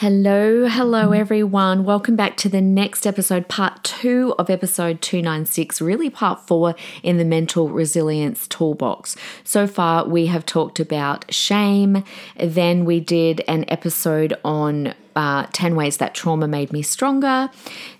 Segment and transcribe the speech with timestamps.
[0.00, 1.82] Hello, hello everyone.
[1.82, 7.16] Welcome back to the next episode, part two of episode 296, really part four in
[7.16, 9.16] the mental resilience toolbox.
[9.42, 12.04] So far, we have talked about shame,
[12.38, 17.48] then we did an episode on uh, 10 ways that trauma made me stronger.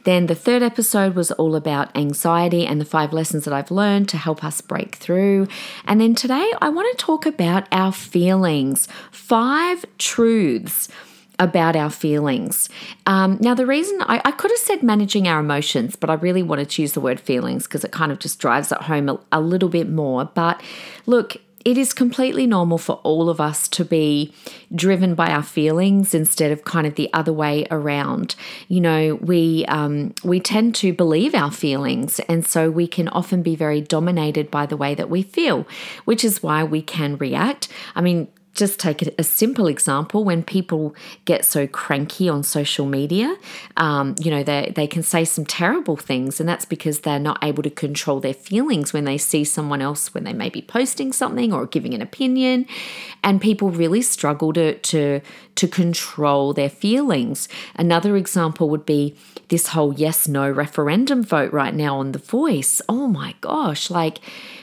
[0.04, 4.10] Then the third episode was all about anxiety and the five lessons that I've learned
[4.10, 5.48] to help us break through.
[5.86, 10.90] And then today, I want to talk about our feelings, five truths
[11.38, 12.68] about our feelings.
[13.06, 16.42] Um, now, the reason I, I, could have said managing our emotions, but I really
[16.42, 19.20] wanted to use the word feelings because it kind of just drives it home a,
[19.32, 20.24] a little bit more.
[20.24, 20.62] But
[21.06, 21.36] look,
[21.66, 24.32] it is completely normal for all of us to be
[24.72, 28.36] driven by our feelings instead of kind of the other way around.
[28.68, 33.42] You know, we um, we tend to believe our feelings, and so we can often
[33.42, 35.66] be very dominated by the way that we feel,
[36.04, 37.66] which is why we can react.
[37.96, 43.36] I mean, just take a simple example when people get so cranky on social media
[43.76, 47.38] um, you know they, they can say some terrible things and that's because they're not
[47.42, 51.12] able to control their feelings when they see someone else when they may be posting
[51.12, 52.66] something or giving an opinion.
[53.22, 55.20] And people really struggle to to
[55.56, 57.48] to control their feelings.
[57.74, 59.16] Another example would be
[59.48, 62.80] this whole yes no referendum vote right now on the voice.
[62.88, 64.18] Oh my gosh like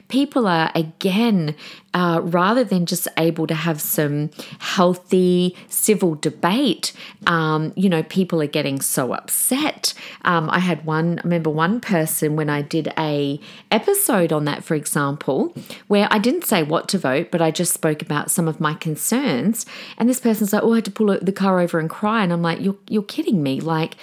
[0.07, 1.55] people are again
[1.93, 6.91] uh, rather than just able to have some healthy civil debate,
[7.27, 9.93] um, you know, people are getting so upset.
[10.25, 14.63] Um, I had one, I remember one person when I did a episode on that,
[14.63, 15.53] for example,
[15.87, 18.73] where I didn't say what to vote, but I just spoke about some of my
[18.73, 19.65] concerns.
[19.97, 22.33] And this person's like, "Oh, I had to pull the car over and cry," and
[22.33, 23.95] I'm like, "You're you're kidding me!" Like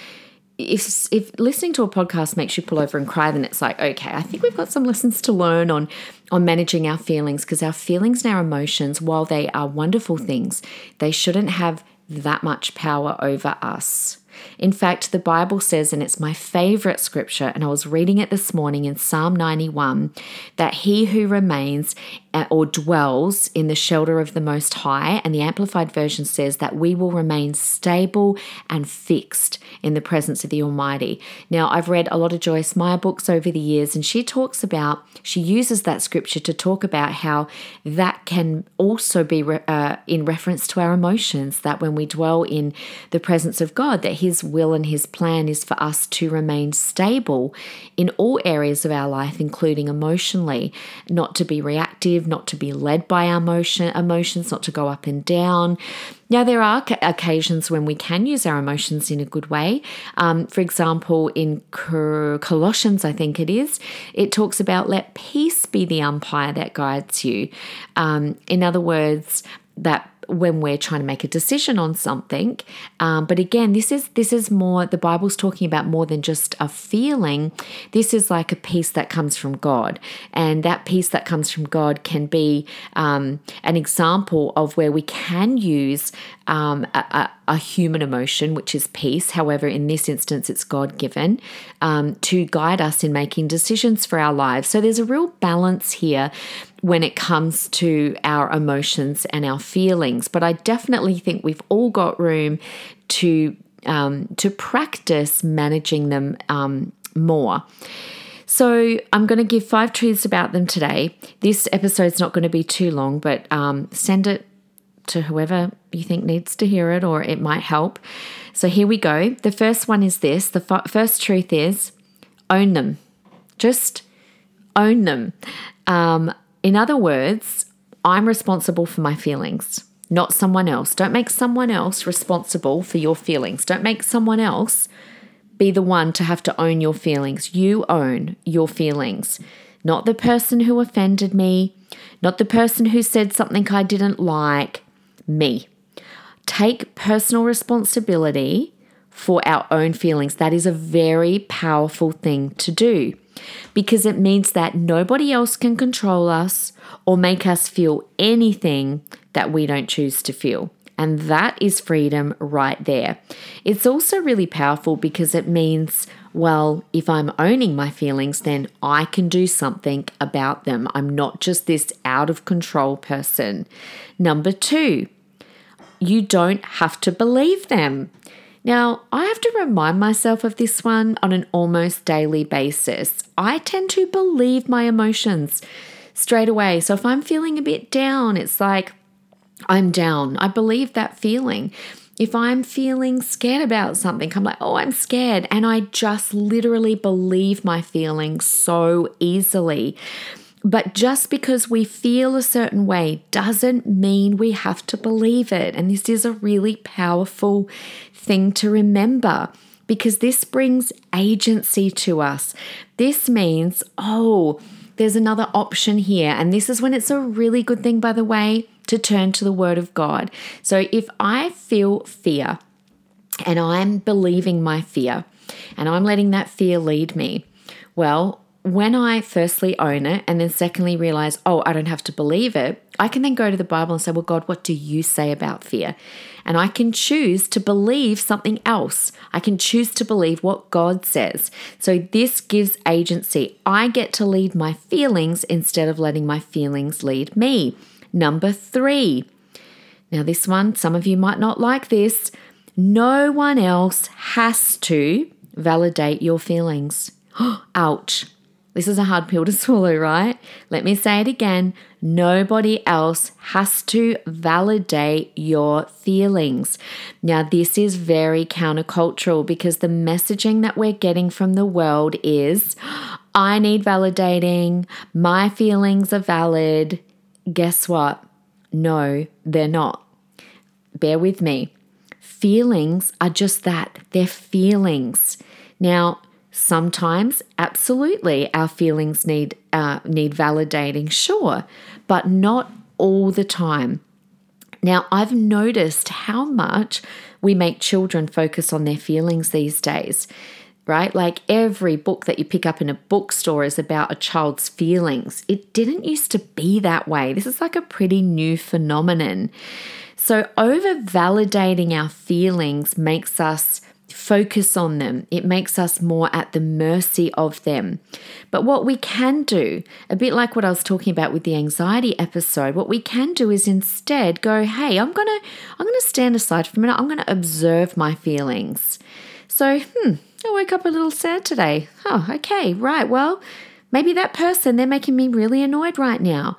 [0.63, 3.79] if if listening to a podcast makes you pull over and cry, then it's like,
[3.79, 5.87] okay, I think we've got some lessons to learn on
[6.31, 10.61] on managing our feelings because our feelings and our emotions, while they are wonderful things,
[10.99, 14.17] they shouldn't have that much power over us.
[14.57, 18.29] In fact, the Bible says, and it's my favorite scripture, and I was reading it
[18.29, 20.13] this morning in Psalm 91,
[20.55, 21.95] that he who remains
[22.49, 25.21] or dwells in the shelter of the Most High.
[25.23, 28.37] And the Amplified Version says that we will remain stable
[28.69, 31.19] and fixed in the presence of the Almighty.
[31.49, 34.63] Now, I've read a lot of Joyce Meyer books over the years, and she talks
[34.63, 37.47] about, she uses that scripture to talk about how
[37.83, 42.73] that can also be uh, in reference to our emotions, that when we dwell in
[43.09, 46.71] the presence of God, that His will and His plan is for us to remain
[46.71, 47.53] stable
[47.97, 50.73] in all areas of our life, including emotionally,
[51.09, 54.87] not to be reactive not to be led by our emotion, emotions, not to go
[54.87, 55.77] up and down.
[56.29, 59.81] Now, there are occasions when we can use our emotions in a good way.
[60.17, 63.79] Um, for example, in Colossians, I think it is,
[64.13, 67.49] it talks about let peace be the umpire that guides you.
[67.95, 69.43] Um, in other words,
[69.77, 72.57] that when we're trying to make a decision on something.
[72.99, 76.55] Um, but again, this is this is more the Bible's talking about more than just
[76.59, 77.51] a feeling.
[77.91, 79.99] This is like a peace that comes from God,
[80.33, 85.01] and that peace that comes from God can be um, an example of where we
[85.01, 86.11] can use
[86.47, 89.31] um, a, a, human emotion, which is peace.
[89.31, 91.39] However, in this instance, it's God given
[91.81, 94.67] um, to guide us in making decisions for our lives.
[94.67, 96.31] So there's a real balance here
[96.81, 100.27] when it comes to our emotions and our feelings.
[100.27, 102.59] But I definitely think we've all got room
[103.09, 107.63] to um, to practice managing them um, more.
[108.45, 111.15] So I'm going to give five truths about them today.
[111.39, 114.45] This episode's not going to be too long, but um, send it
[115.11, 117.99] to whoever you think needs to hear it or it might help.
[118.53, 119.29] So here we go.
[119.29, 121.91] The first one is this the f- first truth is
[122.49, 122.97] own them.
[123.57, 124.03] Just
[124.75, 125.33] own them.
[125.87, 127.65] Um, in other words,
[128.03, 130.95] I'm responsible for my feelings, not someone else.
[130.95, 133.65] Don't make someone else responsible for your feelings.
[133.65, 134.87] Don't make someone else
[135.57, 137.53] be the one to have to own your feelings.
[137.53, 139.39] You own your feelings,
[139.83, 141.75] not the person who offended me,
[142.21, 144.83] not the person who said something I didn't like,
[145.37, 145.67] me.
[146.45, 148.73] Take personal responsibility
[149.09, 150.35] for our own feelings.
[150.35, 153.13] That is a very powerful thing to do
[153.73, 156.73] because it means that nobody else can control us
[157.05, 159.01] or make us feel anything
[159.33, 160.71] that we don't choose to feel.
[160.97, 163.17] And that is freedom right there.
[163.65, 169.05] It's also really powerful because it means Well, if I'm owning my feelings, then I
[169.05, 170.87] can do something about them.
[170.93, 173.67] I'm not just this out of control person.
[174.17, 175.07] Number two,
[176.01, 178.09] you don't have to believe them.
[178.63, 183.23] Now, I have to remind myself of this one on an almost daily basis.
[183.37, 185.61] I tend to believe my emotions
[186.13, 186.79] straight away.
[186.79, 188.93] So if I'm feeling a bit down, it's like,
[189.67, 190.37] I'm down.
[190.37, 191.71] I believe that feeling.
[192.19, 195.47] If I'm feeling scared about something, I'm like, oh, I'm scared.
[195.49, 199.97] And I just literally believe my feelings so easily.
[200.63, 205.75] But just because we feel a certain way doesn't mean we have to believe it.
[205.75, 207.67] And this is a really powerful
[208.13, 209.49] thing to remember
[209.87, 212.53] because this brings agency to us.
[212.97, 214.59] This means, oh,
[214.97, 216.31] there's another option here.
[216.31, 219.43] And this is when it's a really good thing, by the way, to turn to
[219.43, 220.29] the Word of God.
[220.61, 222.59] So if I feel fear
[223.45, 225.25] and I'm believing my fear
[225.75, 227.45] and I'm letting that fear lead me,
[227.95, 232.11] well, when I firstly own it and then secondly realize, oh, I don't have to
[232.11, 234.73] believe it, I can then go to the Bible and say, well, God, what do
[234.73, 235.95] you say about fear?
[236.45, 239.11] And I can choose to believe something else.
[239.33, 241.49] I can choose to believe what God says.
[241.79, 243.59] So this gives agency.
[243.65, 247.75] I get to lead my feelings instead of letting my feelings lead me.
[248.13, 249.25] Number three.
[250.11, 252.31] Now, this one, some of you might not like this.
[252.77, 257.11] No one else has to validate your feelings.
[257.75, 258.25] Ouch.
[258.73, 260.37] This is a hard pill to swallow, right?
[260.69, 261.73] Let me say it again.
[262.01, 266.77] Nobody else has to validate your feelings.
[267.21, 272.75] Now, this is very countercultural because the messaging that we're getting from the world is
[273.35, 277.01] I need validating, my feelings are valid.
[277.51, 278.23] Guess what?
[278.73, 280.05] No, they're not.
[280.97, 281.73] Bear with me.
[282.19, 285.37] Feelings are just that, they're feelings.
[285.79, 291.63] Now, Sometimes, absolutely, our feelings need uh, need validating, sure,
[292.07, 294.01] but not all the time.
[294.83, 297.01] Now, I've noticed how much
[297.41, 300.27] we make children focus on their feelings these days,
[300.85, 301.13] right?
[301.13, 305.45] Like every book that you pick up in a bookstore is about a child's feelings.
[305.47, 307.31] It didn't used to be that way.
[307.31, 309.51] This is like a pretty new phenomenon.
[310.17, 313.81] So, over validating our feelings makes us
[314.13, 315.27] focus on them.
[315.31, 317.99] It makes us more at the mercy of them.
[318.49, 321.55] But what we can do, a bit like what I was talking about with the
[321.55, 325.39] anxiety episode, what we can do is instead go, "Hey, I'm going to
[325.79, 326.97] I'm going to stand aside for a minute.
[326.97, 328.99] I'm going to observe my feelings."
[329.47, 330.13] So, hmm,
[330.45, 331.87] I woke up a little sad today.
[332.05, 333.07] Oh, okay, right.
[333.07, 333.41] Well,
[333.91, 336.57] maybe that person they're making me really annoyed right now.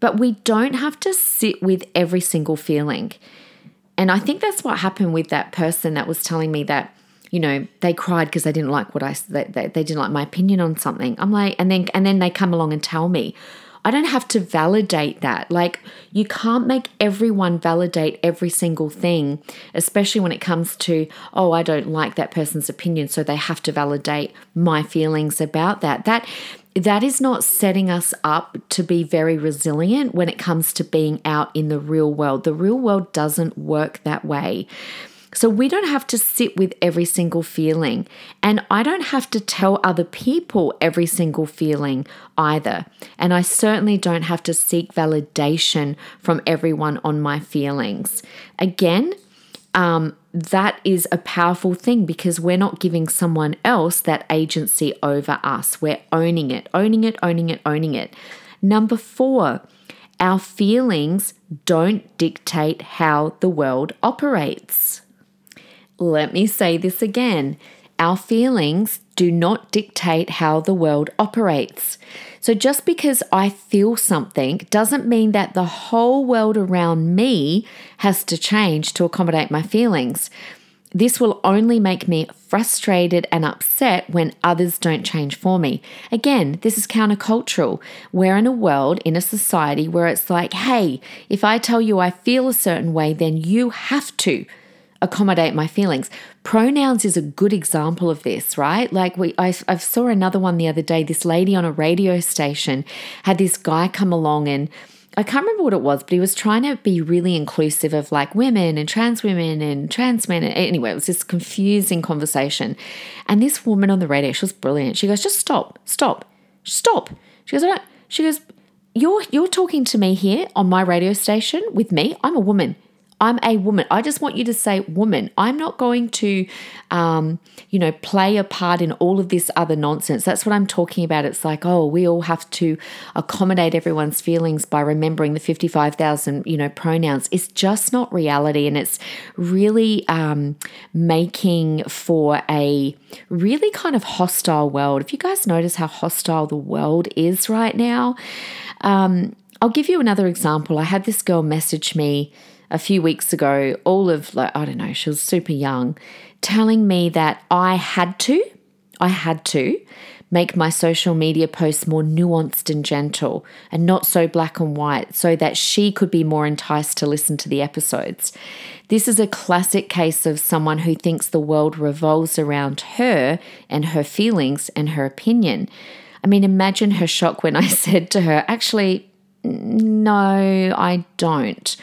[0.00, 3.12] But we don't have to sit with every single feeling.
[3.96, 6.94] And I think that's what happened with that person that was telling me that,
[7.30, 10.10] you know, they cried because they didn't like what I they, they, they didn't like
[10.10, 11.14] my opinion on something.
[11.18, 13.34] I'm like, and then and then they come along and tell me.
[13.84, 15.50] I don't have to validate that.
[15.50, 15.80] Like,
[16.12, 19.42] you can't make everyone validate every single thing,
[19.74, 23.62] especially when it comes to, oh, I don't like that person's opinion, so they have
[23.64, 26.04] to validate my feelings about that.
[26.06, 26.26] That
[26.74, 31.20] that is not setting us up to be very resilient when it comes to being
[31.24, 32.42] out in the real world.
[32.44, 34.66] The real world doesn't work that way.
[35.34, 38.06] So we don't have to sit with every single feeling.
[38.42, 42.06] And I don't have to tell other people every single feeling
[42.38, 42.86] either.
[43.18, 48.22] And I certainly don't have to seek validation from everyone on my feelings.
[48.58, 49.12] Again,
[49.74, 55.40] um, that is a powerful thing because we're not giving someone else that agency over
[55.42, 55.82] us.
[55.82, 58.14] We're owning it, owning it, owning it, owning it.
[58.62, 59.62] Number four,
[60.20, 65.02] our feelings don't dictate how the world operates.
[65.98, 67.56] Let me say this again.
[67.98, 71.98] Our feelings do not dictate how the world operates.
[72.40, 77.66] So just because I feel something doesn't mean that the whole world around me
[77.98, 80.28] has to change to accommodate my feelings.
[80.92, 85.80] This will only make me frustrated and upset when others don't change for me.
[86.12, 87.80] Again, this is countercultural.
[88.12, 91.98] We're in a world, in a society where it's like, hey, if I tell you
[91.98, 94.44] I feel a certain way, then you have to
[95.04, 96.10] accommodate my feelings.
[96.42, 98.92] Pronouns is a good example of this, right?
[98.92, 101.04] Like we I, I saw another one the other day.
[101.04, 102.84] This lady on a radio station
[103.22, 104.68] had this guy come along and
[105.16, 108.10] I can't remember what it was, but he was trying to be really inclusive of
[108.10, 110.42] like women and trans women and trans men.
[110.42, 112.76] Anyway, it was this confusing conversation.
[113.26, 114.96] And this woman on the radio, she was brilliant.
[114.96, 116.24] She goes, just stop, stop,
[116.64, 117.10] stop.
[117.44, 118.40] She goes, I don't, she goes,
[118.94, 122.16] you're, you're talking to me here on my radio station with me.
[122.24, 122.74] I'm a woman.
[123.24, 123.86] I'm a woman.
[123.90, 125.30] I just want you to say woman.
[125.38, 126.46] I'm not going to,
[126.90, 127.38] um,
[127.70, 130.26] you know, play a part in all of this other nonsense.
[130.26, 131.24] That's what I'm talking about.
[131.24, 132.76] It's like, oh, we all have to
[133.16, 137.30] accommodate everyone's feelings by remembering the 55,000, you know, pronouns.
[137.32, 138.66] It's just not reality.
[138.66, 138.98] And it's
[139.36, 140.56] really um,
[140.92, 142.94] making for a
[143.30, 145.00] really kind of hostile world.
[145.00, 148.16] If you guys notice how hostile the world is right now,
[148.82, 150.76] um, I'll give you another example.
[150.78, 152.30] I had this girl message me
[152.70, 155.96] a few weeks ago, all of like, I don't know, she was super young,
[156.40, 158.42] telling me that I had to,
[159.00, 159.80] I had to
[160.30, 165.14] make my social media posts more nuanced and gentle and not so black and white
[165.14, 168.32] so that she could be more enticed to listen to the episodes.
[168.88, 173.84] This is a classic case of someone who thinks the world revolves around her and
[173.86, 175.68] her feelings and her opinion.
[176.24, 179.08] I mean, imagine her shock when I said to her, actually,
[179.44, 181.76] no, I don't.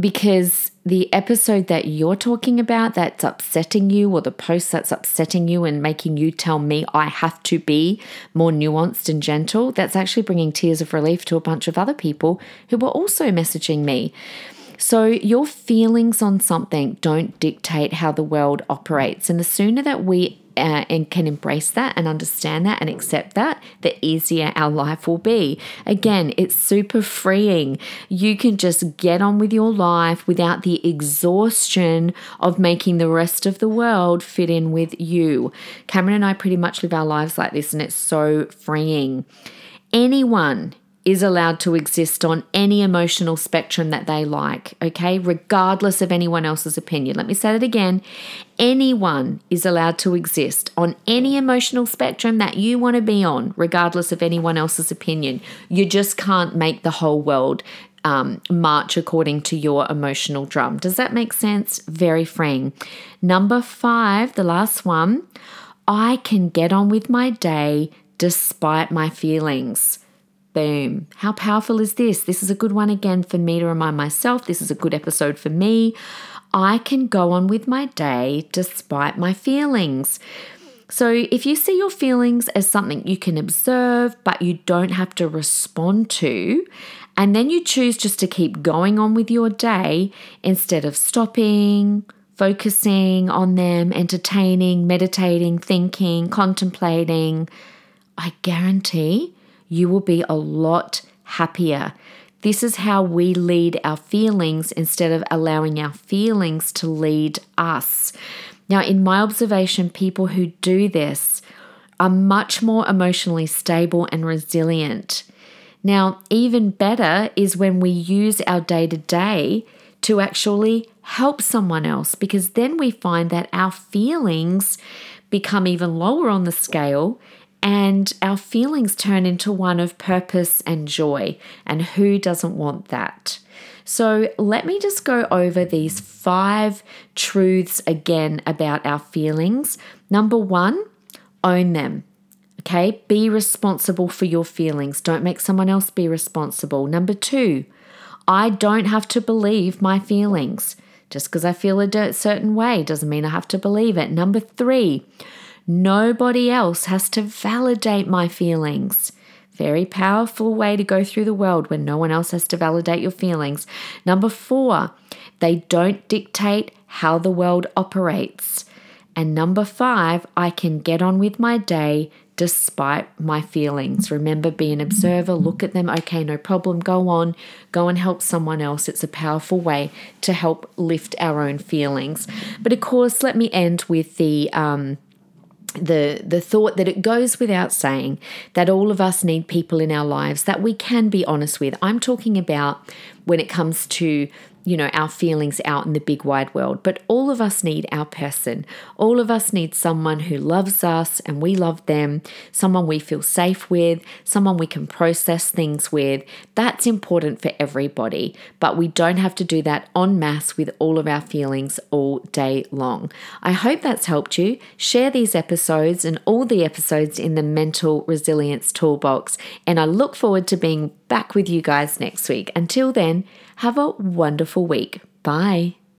[0.00, 5.46] Because the episode that you're talking about that's upsetting you, or the post that's upsetting
[5.46, 8.00] you and making you tell me I have to be
[8.32, 11.92] more nuanced and gentle, that's actually bringing tears of relief to a bunch of other
[11.92, 12.40] people
[12.70, 14.14] who were also messaging me.
[14.80, 19.28] So, your feelings on something don't dictate how the world operates.
[19.28, 23.34] And the sooner that we uh, and can embrace that and understand that and accept
[23.34, 25.60] that, the easier our life will be.
[25.84, 27.78] Again, it's super freeing.
[28.08, 33.44] You can just get on with your life without the exhaustion of making the rest
[33.44, 35.52] of the world fit in with you.
[35.88, 39.26] Cameron and I pretty much live our lives like this, and it's so freeing.
[39.92, 40.74] Anyone
[41.10, 46.44] is allowed to exist on any emotional spectrum that they like, okay, regardless of anyone
[46.44, 47.16] else's opinion.
[47.16, 48.02] Let me say that again.
[48.58, 53.54] Anyone is allowed to exist on any emotional spectrum that you want to be on,
[53.56, 55.40] regardless of anyone else's opinion.
[55.68, 57.62] You just can't make the whole world
[58.04, 60.78] um, march according to your emotional drum.
[60.78, 61.80] Does that make sense?
[61.86, 62.72] Very freeing.
[63.20, 65.26] Number five, the last one,
[65.88, 69.98] I can get on with my day despite my feelings.
[70.52, 71.06] Boom.
[71.16, 72.24] How powerful is this?
[72.24, 74.46] This is a good one again for me to remind myself.
[74.46, 75.94] This is a good episode for me.
[76.52, 80.18] I can go on with my day despite my feelings.
[80.88, 85.14] So, if you see your feelings as something you can observe, but you don't have
[85.16, 86.66] to respond to,
[87.16, 90.10] and then you choose just to keep going on with your day
[90.42, 92.04] instead of stopping,
[92.34, 97.48] focusing on them, entertaining, meditating, thinking, contemplating,
[98.18, 99.36] I guarantee
[99.70, 101.94] you will be a lot happier.
[102.42, 108.12] This is how we lead our feelings instead of allowing our feelings to lead us.
[108.68, 111.40] Now, in my observation, people who do this
[111.98, 115.22] are much more emotionally stable and resilient.
[115.82, 119.64] Now, even better is when we use our day to day
[120.02, 124.78] to actually help someone else because then we find that our feelings
[125.28, 127.20] become even lower on the scale
[127.62, 131.38] and our feelings turn into one of purpose and joy.
[131.66, 133.38] And who doesn't want that?
[133.84, 136.82] So, let me just go over these five
[137.14, 139.78] truths again about our feelings.
[140.08, 140.84] Number one,
[141.42, 142.04] own them.
[142.60, 145.00] Okay, be responsible for your feelings.
[145.00, 146.86] Don't make someone else be responsible.
[146.86, 147.64] Number two,
[148.28, 150.76] I don't have to believe my feelings.
[151.08, 154.12] Just because I feel a certain way doesn't mean I have to believe it.
[154.12, 155.04] Number three,
[155.66, 159.12] Nobody else has to validate my feelings.
[159.52, 163.00] Very powerful way to go through the world when no one else has to validate
[163.00, 163.66] your feelings.
[164.06, 164.92] Number four,
[165.40, 168.64] they don't dictate how the world operates.
[169.14, 174.10] And number five, I can get on with my day despite my feelings.
[174.10, 175.90] Remember, be an observer, look at them.
[175.90, 177.36] Okay, no problem, go on,
[177.70, 178.88] go and help someone else.
[178.88, 179.90] It's a powerful way
[180.22, 182.26] to help lift our own feelings.
[182.62, 184.96] But of course, let me end with the um,
[185.72, 188.18] the the thought that it goes without saying
[188.54, 191.76] that all of us need people in our lives that we can be honest with.
[191.82, 192.80] I'm talking about
[193.24, 194.28] when it comes to
[194.70, 196.80] you know, our feelings out in the big wide world.
[196.84, 198.64] But all of us need our person.
[198.96, 202.22] All of us need someone who loves us and we love them,
[202.52, 206.22] someone we feel safe with, someone we can process things with.
[206.54, 208.36] That's important for everybody.
[208.60, 212.20] But we don't have to do that en masse with all of our feelings all
[212.30, 213.10] day long.
[213.42, 214.60] I hope that's helped you.
[214.76, 219.36] Share these episodes and all the episodes in the Mental Resilience Toolbox.
[219.66, 222.52] And I look forward to being back with you guys next week.
[222.54, 223.24] Until then,
[223.60, 225.00] have a wonderful week.
[225.22, 225.76] Bye.